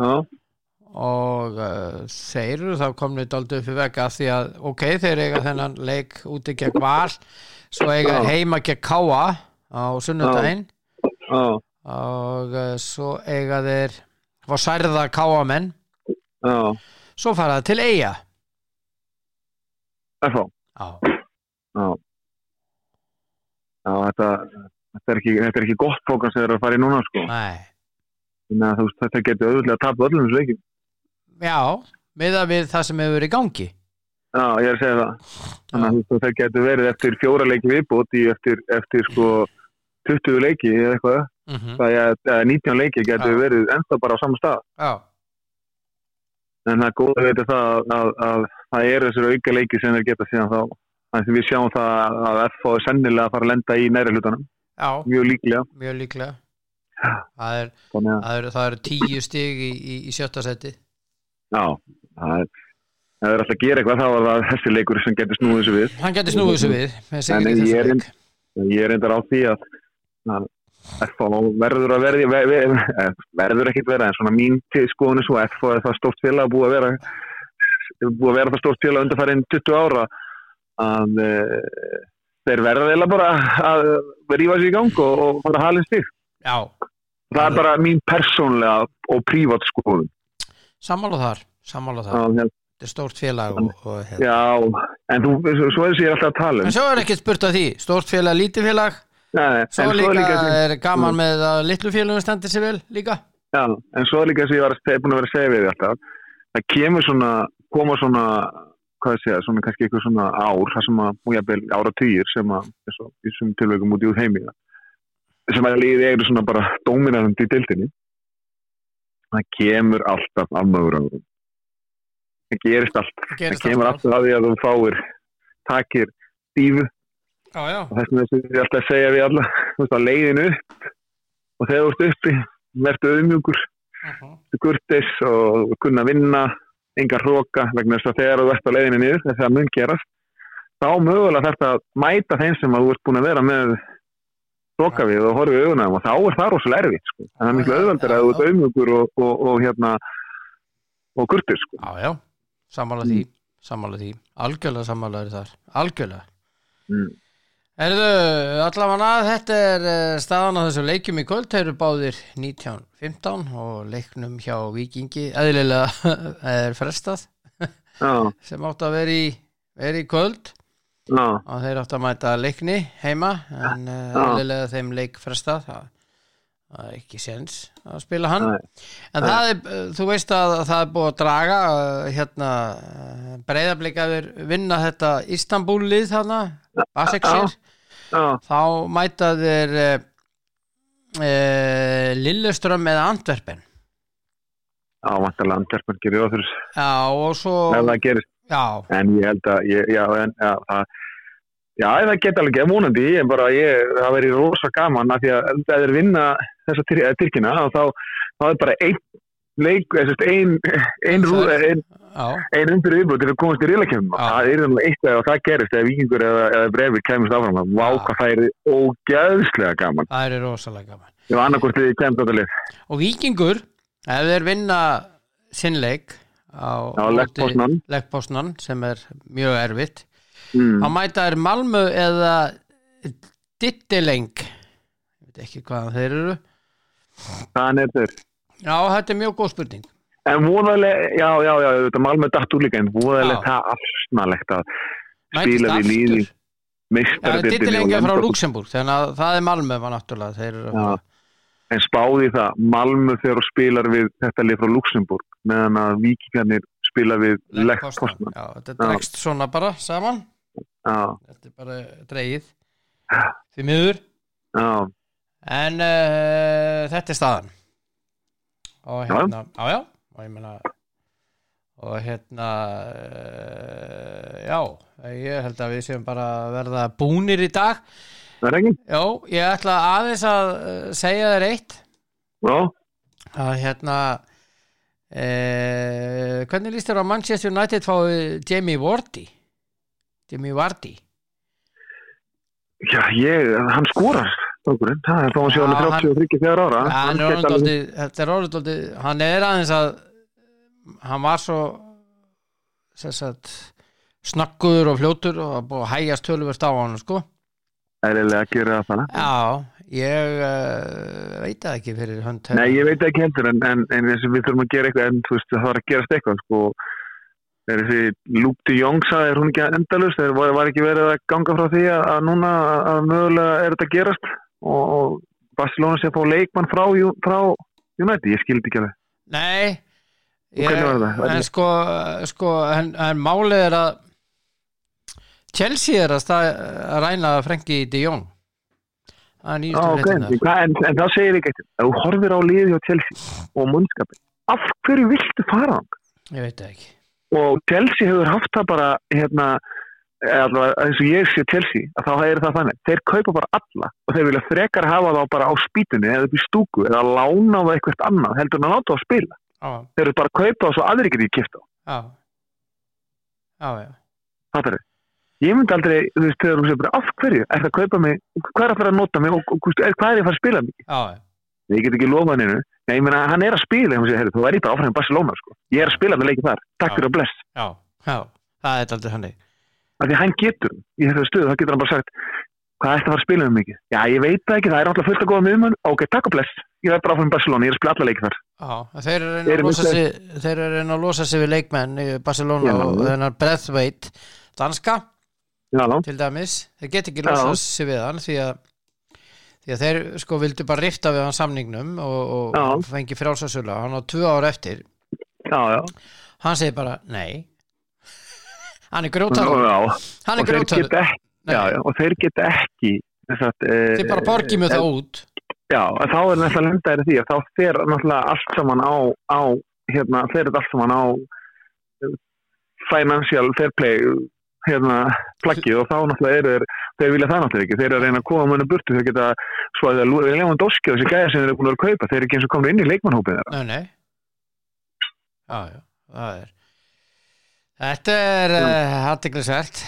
[0.01, 0.25] Já,
[0.95, 5.75] og uh, þeir eru þá komnið upp í vegga því að ok, þeir eiga þennan
[5.83, 7.11] leik úti gegn val
[7.75, 8.27] svo eiga Já.
[8.31, 9.25] heima gegn káa
[9.75, 10.67] á sunnudaginn.
[11.03, 13.97] Já, og uh, svo eiga þeir
[14.47, 15.73] fá særða káamenn
[16.45, 16.57] já,
[17.17, 18.13] svo fara það til eiga
[20.25, 20.45] FH,
[20.79, 20.89] já,
[21.75, 21.89] já,
[23.85, 24.29] já, þetta,
[24.95, 27.01] þetta er ekki, þetta er ekki gott fókans þegar það er að fara í núna,
[27.11, 27.25] sko.
[27.29, 27.59] nei.
[28.49, 30.63] Þannig að þú veist, þetta getur auðvitað að tapa öllum leikjum.
[31.43, 31.59] Já,
[32.21, 33.69] miða við það sem hefur verið í gangi
[34.35, 35.35] Já, ég er að segja það.
[35.71, 39.29] Þannig að það getur verið eftir fjóra leiki viðbútt í eftir, eftir sko
[40.11, 41.21] 20 leiki eða eitthvað.
[41.47, 41.77] mm -hmm.
[41.79, 43.39] Það er eða 19 leiki getur Já.
[43.45, 44.61] verið ennþá bara á sama stað.
[44.79, 44.93] já,
[46.67, 48.45] En það er góð að veita það að, að, að
[48.75, 50.61] það eru þessir auka leiki sem þeir geta síðan þá.
[51.13, 51.91] Þannig að við sjáum það
[52.29, 54.47] að FH er sennilega að fara að lenda í næri hlutunum.
[55.07, 55.63] Mjög líklega.
[55.79, 56.35] mjög líklega
[57.05, 60.73] það er, það eru, það eru tíu stig í, í, í sjötta seti
[61.53, 61.65] já,
[62.21, 62.51] það er,
[63.25, 65.77] ef þeir ætla að gera eitthvað þá var það þessi leikur sem getur snúið þessu
[65.79, 65.97] við.
[66.05, 68.11] hann getur snúið þessu við
[68.55, 69.63] En ég er reyndar á því að,
[70.31, 70.45] að
[71.09, 71.29] FH
[71.59, 74.59] verður að verði ver, ver, eh, verður ekkit vera en svona mín
[74.93, 76.91] skoðun er svo að FH er það stórt félag búið að vera
[78.05, 80.05] búið að vera það stórt félag undarfærin 20 ára
[80.85, 81.31] að e,
[82.49, 83.29] þeir verða eða bara
[83.71, 83.85] að
[84.35, 86.11] rífa sér í gang og fara að halin stík
[86.45, 86.57] já,
[87.35, 90.09] það er bara mín persónlega og prívat skoðun
[90.85, 92.39] sammála þar sammála þar, að,
[92.75, 94.27] þetta er stórt félag og, og, hérna.
[94.27, 95.35] já, en þú,
[95.73, 96.69] svo, er þessi ég alltaf að tala um.
[96.69, 97.67] En svo er ekkert spurt að því.
[97.85, 98.99] Stórt félag, lítið félag.
[99.35, 103.17] Nei, svo líka, líka er gaman með að litlu félagum stendir sér vel líka.
[103.55, 106.13] Já, en svo líka sem ég var búin að vera að segja við alltaf,
[106.55, 107.31] það kemur svona,
[107.75, 108.23] koma svona,
[109.03, 112.31] hvað ég segja, svona kannski eitthvað svona ár, það sem að, og jafnvel ára týjir
[112.31, 112.71] sem að,
[113.27, 114.55] þessum tilvægum út í út heimiga,
[115.55, 117.91] sem að liðið eru svona bara dóminarandi í dildinni,
[119.35, 121.25] það kemur alltaf af mögurangurum.
[122.53, 123.15] Það gerist allt.
[123.21, 124.05] Það Það gerist kemur alltaf.
[124.05, 124.99] alltaf að því að þú fáir,
[125.71, 126.13] takir
[126.55, 126.85] stífu
[127.55, 129.45] og þess vegna sem ég alltaf að segja við alla,
[129.75, 130.89] þú veist, að leiðin upp
[131.55, 132.35] og þegar þú ert uppi,
[132.87, 133.63] verður auðmjúkur
[134.05, 136.43] uh kurtis og kunna vinna
[137.01, 139.71] engar hróka vegna þess að þegar þú ert á leiðinni niður þess að það mun
[139.75, 140.11] gerast
[140.83, 143.73] þá mögulega að mæta þeim sem að þú ert búin að vera með
[144.81, 147.29] hróka við og horfið auðvunum og þá er það rosalega erfitt sko.
[147.29, 149.95] en það er miklu auðvendur að þú ert auðmjögur og, og, og hérna
[151.15, 151.79] og kurtis sko.
[151.79, 152.11] já, já,
[152.75, 153.23] sammála því
[153.65, 155.53] sammála því, algjörlega sammála þar.
[155.81, 156.25] Algjörlega.
[156.93, 157.13] Mm.
[157.85, 158.09] Erðu,
[158.63, 161.49] allavega þetta er eh, staðan á þessu leikjum í kvöld.
[161.51, 165.31] Þeir eru báðir 19.15 og leiknum hjá Víkingi.
[165.35, 166.13] Eðlilega
[166.55, 167.27] er frestað.
[168.49, 169.27] Sem átt að vera í,
[169.81, 170.53] vera í kvöld
[171.11, 174.23] já, og þeir átt að mæta leikni heima en Já.
[174.23, 175.91] eðlilega þeim leik frestað það,
[176.85, 178.47] er ekki séns að spila hann.
[178.51, 178.89] Nei.
[179.15, 182.51] en það er, eh, þú veist að það er búið að draga eh, hérna
[183.47, 186.41] breyðablikaður vinna þetta Istanbul-lið þarna
[186.97, 187.55] Baseksir
[188.11, 189.95] já, þá mæta þeir uh,
[191.21, 193.63] uh, Lilleström eða Antwerpen.
[195.05, 196.53] Já, vantarlega Antwerpen gerir fyrir.
[196.75, 198.65] Já og svo ef það gerist já,
[198.99, 200.85] en ég held að ég, já, en, já, það,
[201.81, 205.25] já, það geta alveg ekki vonandi, ég er bara, ég, það verið rosa gaman af
[205.25, 206.25] því að ef þeir vinna
[206.69, 207.83] þessa tyr, eða tyrkina og þá,
[208.41, 209.03] þá er bara einn
[209.65, 210.57] leik, eða sérst, ein,
[211.07, 214.25] ein, ein, undir viðbútt til að komast í rílakefnum Já.
[214.25, 217.73] það er nú eitt ef það gerist eða vikingur eða, eða brefið kemist áfram.
[217.75, 218.01] Vá Já.
[218.07, 218.43] hvað það er
[218.75, 220.11] ógæðslega gaman.
[220.11, 221.11] Það er rosalega gaman.
[222.91, 223.63] Og Víkingur,
[224.05, 224.79] ef þeir vinna
[225.55, 226.15] sinn leik
[226.55, 227.07] á
[227.91, 230.05] leggpósnan sem er mjög erfitt.
[230.55, 230.83] Mm.
[230.83, 232.35] þá mæta þeir Malmö eða
[233.63, 236.37] Dittileng ég veit ekki hvaðan þeir eru.
[237.55, 238.15] Þannig er þeir?
[238.65, 239.89] Já, þetta er mjög góð spurning.
[240.31, 244.73] En voðalega, já, já, já, þetta Malmö datt úr líka, en voðalega það afsnalegt að
[245.35, 246.23] spila við líði
[246.95, 250.85] Dittileng er frá Luxemburg þannig að það er Malmö var náttúrulega þeir eru.
[251.75, 256.67] En spáði það, Malmö þegar þú spilar við þetta lið frá Luxemburg meðan að vikingarnir
[256.87, 257.41] spila við.
[257.51, 260.21] Já, þetta dregst svona bara saman.
[260.85, 261.79] Já, þetta er bara
[262.11, 262.53] dreigið
[263.57, 263.99] því miður.
[264.55, 264.69] Já,
[265.59, 267.53] en uh, þetta er staðan.
[268.85, 269.79] Og hérna já, já,
[270.15, 270.57] og ég meina
[271.85, 272.49] og hérna
[272.87, 274.61] uh, já,
[275.11, 277.83] ég held að við séum bara verða búnir í dag
[278.43, 278.73] er ekki?
[278.91, 279.03] Já,
[279.35, 281.77] ég ætla aðeins að uh, segja þér eitt.
[282.45, 282.57] Já,
[283.35, 283.97] að hérna
[285.15, 285.27] e,
[286.51, 289.25] hvernig líst þér á Manchester United fáið Jamie Vardy?
[290.33, 290.95] Jamie Vardy.
[292.93, 294.29] Já, ég, hann skorar
[294.65, 296.81] strákurinn, það er þá hann sé Já, alveg hann- 33 þegar ára.
[296.85, 299.89] Ja, hann er alveg- dálítið- þetta er dálítið hann er aðeins að
[301.09, 301.59] hann var svo
[302.95, 303.51] sagt
[304.25, 307.23] snakkuður og fljótur og að hægjast töluvert á hann sko.
[308.09, 309.15] Eðlilega að gera það þannig.
[309.21, 309.35] Já,
[309.95, 314.11] ég uh, veit það ekki fyrir hönd Nei, ég veit ekki heldur en, en, en
[314.11, 316.63] við þurfum að gera eitthvað en veist, það var að gerast eitthvað sko.
[317.75, 321.57] er þessi Jong sagði, er hún ekki endalust er, var, var ekki verið að ganga
[321.59, 322.51] frá því að, að núna
[322.93, 324.29] að mögulega er þetta að gerast?
[324.65, 325.15] Og, og
[325.59, 326.85] Barcelona sé að fá leikmann frá,
[327.25, 327.39] frá
[328.03, 328.95] United, ég skildi ekki alveg.
[329.35, 329.77] Nei.
[330.55, 331.31] Og hvernig var það?
[331.35, 331.69] en sko,
[332.31, 334.04] sko en, en málið er að
[335.55, 336.49] Chelsea er að, stað,
[336.97, 338.25] að ræna Frenkie de Jong.
[339.45, 340.41] Það er Já, nýjastu ok, fréttirnar.
[340.45, 343.17] Hvað- en, en það segir ekki þú horfir á liði á Chelsea
[343.61, 344.21] og munnskapin
[344.55, 345.79] af hverju viltu fara
[346.33, 346.87] ég veit það ekki.
[347.35, 349.47] Og Chelsea hefur haft það bara hérna,
[350.25, 353.91] allavega, eins og ég sé Chelsea að þá er það þannig, þeir kaupa bara alla
[353.93, 357.61] og þeir vilja frekar hafa þá bara á spýtunni eða upp í stúku eða lána
[357.61, 359.39] á það eitthvað annað heldur en að láta á að spila.
[359.65, 361.99] Já, þeir eru bara að kaupa og svo aðri ekki kipta á já.
[363.61, 363.91] Já, já.
[364.55, 364.79] Það er
[365.45, 367.45] ég myndi aldrei, þú veist, þegar þú segir bara af hverju?
[367.45, 368.19] Er það að kaupa mig,
[368.51, 369.37] hvað er að fara að nota mig?
[369.37, 370.77] Og, og, er, hvað er að fara að spila mig?
[370.85, 371.01] Já
[371.73, 374.59] ég get ekki lofað hennu, Nei, ég meina hann er að spila segir, þú er
[374.59, 375.55] ég bara áfram í Barcelona sko.
[375.73, 377.39] ég er að spila með leikið þar, takk fyrir að bless.
[377.57, 377.67] Já,
[378.05, 378.17] já,
[378.65, 379.31] það er aldrei
[380.05, 382.13] því að hann getur í þessu stöðu, þá getur hann bara sagt
[382.83, 383.79] hvað er þetta að fara að spila um mikið?
[383.95, 386.35] Já, ég veit það ekki, það er alltaf fullt að góða miðmann ok, takk og
[386.35, 388.39] bless, ég er bara áfram í Barcelona ég er að spila alla leikið þar.
[388.61, 388.75] Já,
[389.07, 392.83] þeir eru að losa sig þeir eru að losa sig við leikmenn í Barcelona Já.
[392.85, 394.13] og þennan Breathwaite
[394.61, 394.99] danska
[395.75, 396.55] Já, til dæmis.
[396.79, 397.33] Þeir get ekki Já.
[397.35, 398.53] losa sig við hann því að
[399.65, 403.97] því að þeir sko vildu bara rifta við hann samningnum og, og fengi frálsasöla hann
[403.97, 404.85] á tvö ár eftir.
[405.49, 405.81] Já,
[406.45, 407.47] hann segir bara nei.
[408.95, 409.79] Hann er já.
[410.29, 410.47] hann er
[411.45, 412.93] já, og þeir geta ekki
[413.41, 415.23] sagt, e, þeir bara borgið með það út.
[415.73, 418.95] Já, þá er náttúrulega lendaðir því að þá fer náttúrulega allt saman á,
[419.33, 419.43] á
[419.91, 421.03] hérna, fer þetta allt saman á
[422.05, 422.15] eh,
[422.93, 424.05] financial fair play
[424.69, 424.97] hérna,
[425.45, 426.65] plaggið og þá náttúrulega eru þeir
[427.01, 429.27] þeir vilja það náttúrulega ekki, þeir eru að reyna að koma mönnu burtu þeir geta,
[429.79, 432.09] svo að það er Leon Doski og þessi gæja sem þeir eru búin að kaupa,
[432.11, 433.55] þeir eru ekki eins og komin inn í leikmannhópið þeirra.
[433.59, 433.85] Nei, nei.
[435.45, 435.81] Já, já,
[436.15, 436.51] það er
[437.85, 439.81] Þetta er uh, aðteglisvert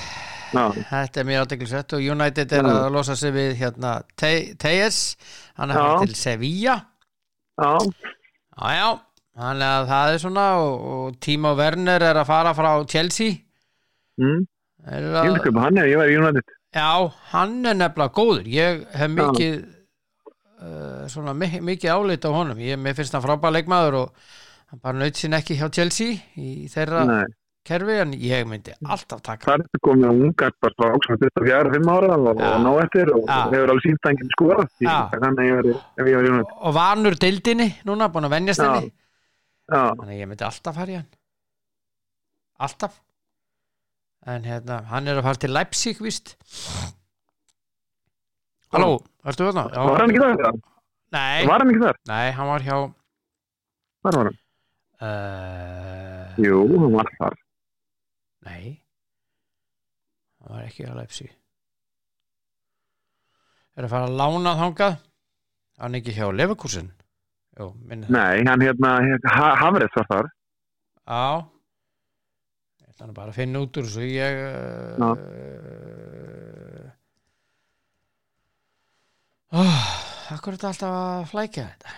[0.57, 2.75] Já, Þetta er mjög aðteglisvert og United er Já.
[2.83, 4.99] að losa sig við hérna Te- Tejes,
[5.59, 6.77] hann er hann til Sevilla.
[7.57, 7.71] Já,
[8.57, 8.89] Já, já,
[9.37, 13.35] þannig að það er svona og, og Timo Werner er að fara frá Chelsea.
[14.23, 14.47] Mm,
[14.87, 16.53] ég vil kaupa hann ef ég væri í United.
[16.77, 16.90] Já,
[17.33, 18.51] hann er nefnilega góður.
[18.53, 19.55] Ég hef mikið
[20.61, 22.61] uh, svona mi- mikið álit á honum.
[22.61, 24.29] Ég, finnst hann frábæð leikmaður og
[24.70, 27.25] hann bara naut sín ekki hjá Chelsea í þeirra Nei,
[27.66, 32.18] kerfi en ég myndi alltaf taka það er komið ungar bara frá áksum 24-5 ára
[32.18, 34.35] og, ná eftir og hefur alveg sínt að enginn
[35.57, 36.55] United.
[36.61, 38.70] Og vanur deildinni núna, búin að venjast Já.
[38.75, 38.92] henni.
[39.70, 41.09] Þannig að ég myndi alltaf fara í hann.
[42.66, 43.01] Alltaf
[44.27, 46.35] en hérna, hann er að fara til Leipzig víst.
[48.75, 49.67] Halló, ertu þarna?
[49.73, 49.85] Já.
[49.87, 50.59] var hann ekki þar?
[51.17, 51.99] Nei, Var hann ekki þar?
[52.11, 52.77] nei, hann var hjá
[54.03, 54.39] Hvar var hann?
[55.07, 57.37] uh, Jú, hann var þar.
[58.47, 58.62] Nei.
[60.43, 61.31] Hann var ekki hjá Leipzig.
[63.77, 64.99] Er að fara að lána þangað?
[65.79, 66.91] Hann er ekki hjá Leverkusen?
[67.57, 68.97] Jú, Nei, hann hérna,
[69.62, 70.27] Hafrið var þar.
[71.07, 71.23] Já.
[71.37, 71.56] Ég
[72.97, 74.05] ætla nú bara að finna út úr þessu.
[74.09, 74.33] Ég
[74.97, 75.11] Já.
[75.12, 76.89] uh,
[79.61, 79.85] oh,
[80.35, 81.95] Akkur er þetta alltaf að flækja þetta?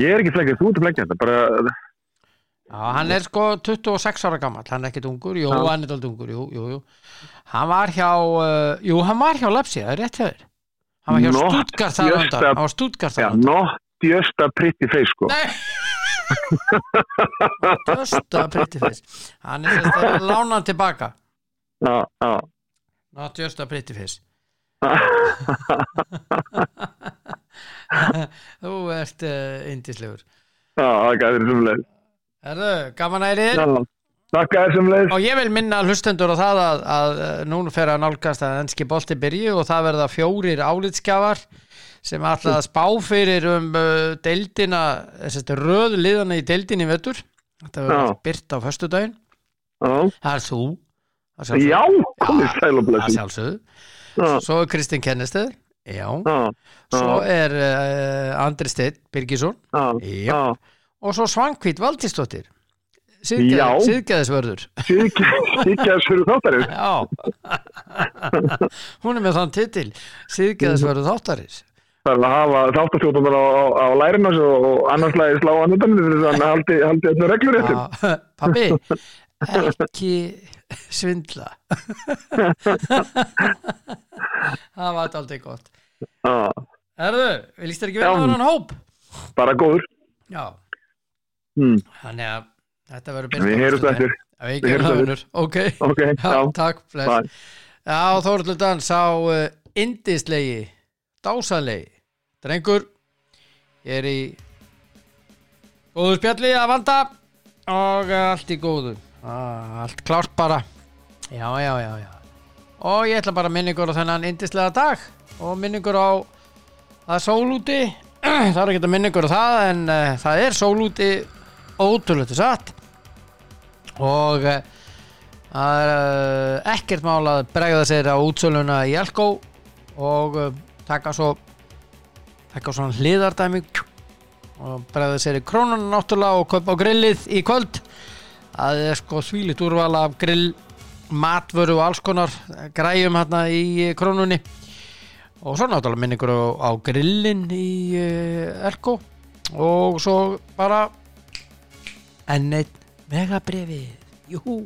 [0.00, 1.36] Ég er ekki flækjað, þú ert að flækja þetta bara,
[2.70, 5.58] Já, hann er sko 26 ára gammal Hann er ekkit ungur, jú, Já.
[5.66, 6.78] hann er aldrei ungur Jú, jú, jú.
[7.52, 10.36] Hann var hjá, uh, jú, hann var hjá Lepsi Það er rétt þér.
[11.08, 13.50] Hann var hjá Stuttgart þar á just undan a- Hann var Stuttgart þar á undan.
[13.50, 15.26] not just a pretty face sko.
[15.28, 15.44] Nei
[17.90, 19.02] Just a pretty face
[19.44, 21.12] Hann er sérst að lána tilbaka.
[21.80, 22.32] Já, já.
[23.16, 24.20] Not just a pretty face
[28.62, 30.20] Þú ert uh, indislegur
[30.78, 31.82] Já, það gæðir sem leið
[32.46, 33.72] Herðu, gaman að er að
[34.88, 38.42] leið Og ég vil minna hlustendur á það að, að uh, núna fer að nálgast
[38.46, 41.38] að enski bolti byrji og það verða fjórir álitskjafar
[42.06, 44.82] sem að spá fyrir um uh, deildina,
[45.24, 47.20] þessi röð liðana í deildinni í vetur.
[47.60, 49.16] Þetta verður byrt á föstudaginn.
[49.80, 50.62] Já, Það er þú.
[51.64, 51.80] Já
[52.20, 53.18] komið sæl og blessi
[54.44, 55.52] svo er Kristinn Kennesteður
[55.88, 56.08] já,
[56.92, 59.56] svo er uh, Andri Steinn Birgisson.
[61.00, 61.24] Og svo
[63.52, 63.66] Já.
[63.84, 66.70] síðgeðisvörður Síkjaðs fyrir þáttarins.
[66.76, 66.92] já.
[69.04, 69.88] Hún er með þann titil.
[70.36, 71.58] Síðgeðisvörður þáttarins
[72.00, 75.80] Það er að hafa þáttarstjóðunar á, á, á lærinu og, og annars lagi slá utan
[75.80, 77.76] þannig að hann haldi, haldi öllu reglur réttum.
[77.76, 77.82] Já,
[78.40, 78.64] pabbi
[79.84, 80.12] ekki
[80.92, 81.48] svindla
[84.76, 85.70] það var þetta aldrei gott
[86.24, 86.34] Já,
[87.00, 87.26] Erðu,
[87.60, 88.12] við líst þér ekki vel Já.
[88.12, 88.74] á hann hóp
[89.36, 89.84] bara góður.
[90.30, 90.44] já,
[91.58, 91.80] Hmm.
[92.00, 92.44] þannig að
[92.92, 94.12] þetta verður Við heyrumst eftir.
[94.40, 95.56] við það heyrumst vinnur, ok
[95.88, 96.42] Ok, já, já.
[96.56, 97.24] takk, Bye.
[97.90, 100.60] Já, Þóruldur Dans á uh, indislegi,
[101.24, 101.88] dásalegi
[102.40, 102.86] drengur
[103.84, 104.20] ég er í
[105.96, 106.98] góðu spjalli að vanda
[107.70, 108.94] og uh, allt í góðu.
[109.20, 110.62] Ah, allt klárt bara.
[111.30, 112.10] Já, já, já, já.
[112.88, 115.02] Og ég ætla bara að minna ykkur á þennan indislega dag
[115.44, 116.10] og minna ykkur á
[117.06, 117.80] það er sól úti.
[118.20, 121.10] Það er ekki að minna ykkur á það en uh, það er sól úti
[121.80, 122.72] ótrúlega satt.
[124.00, 124.58] Og uh,
[125.52, 129.30] það er uh, ekkert mál að bregða sér á útsöluna í Elko.
[130.00, 130.40] Og
[130.90, 131.34] taka svo
[132.50, 133.62] taka svona hliðardæmi
[134.60, 137.80] og bregða sér í krónun náttúrulega og kaupa á grillið í kvöld.
[138.50, 140.50] Það er sko þvílitt úrval af grill
[141.10, 142.32] matvöru og alls konar
[142.76, 144.40] græjum hérna í krónunni.
[145.40, 147.96] Og svo náttúrulega minningur á, grillin í
[148.68, 148.98] Elko
[149.54, 150.84] og svo bara
[152.30, 152.78] enn einn
[153.10, 153.88] megabrefið
[154.30, 154.60] Jú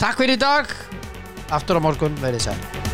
[0.00, 0.70] Takk fyrir í dag.
[1.52, 2.93] Aftur á morgun verið sæl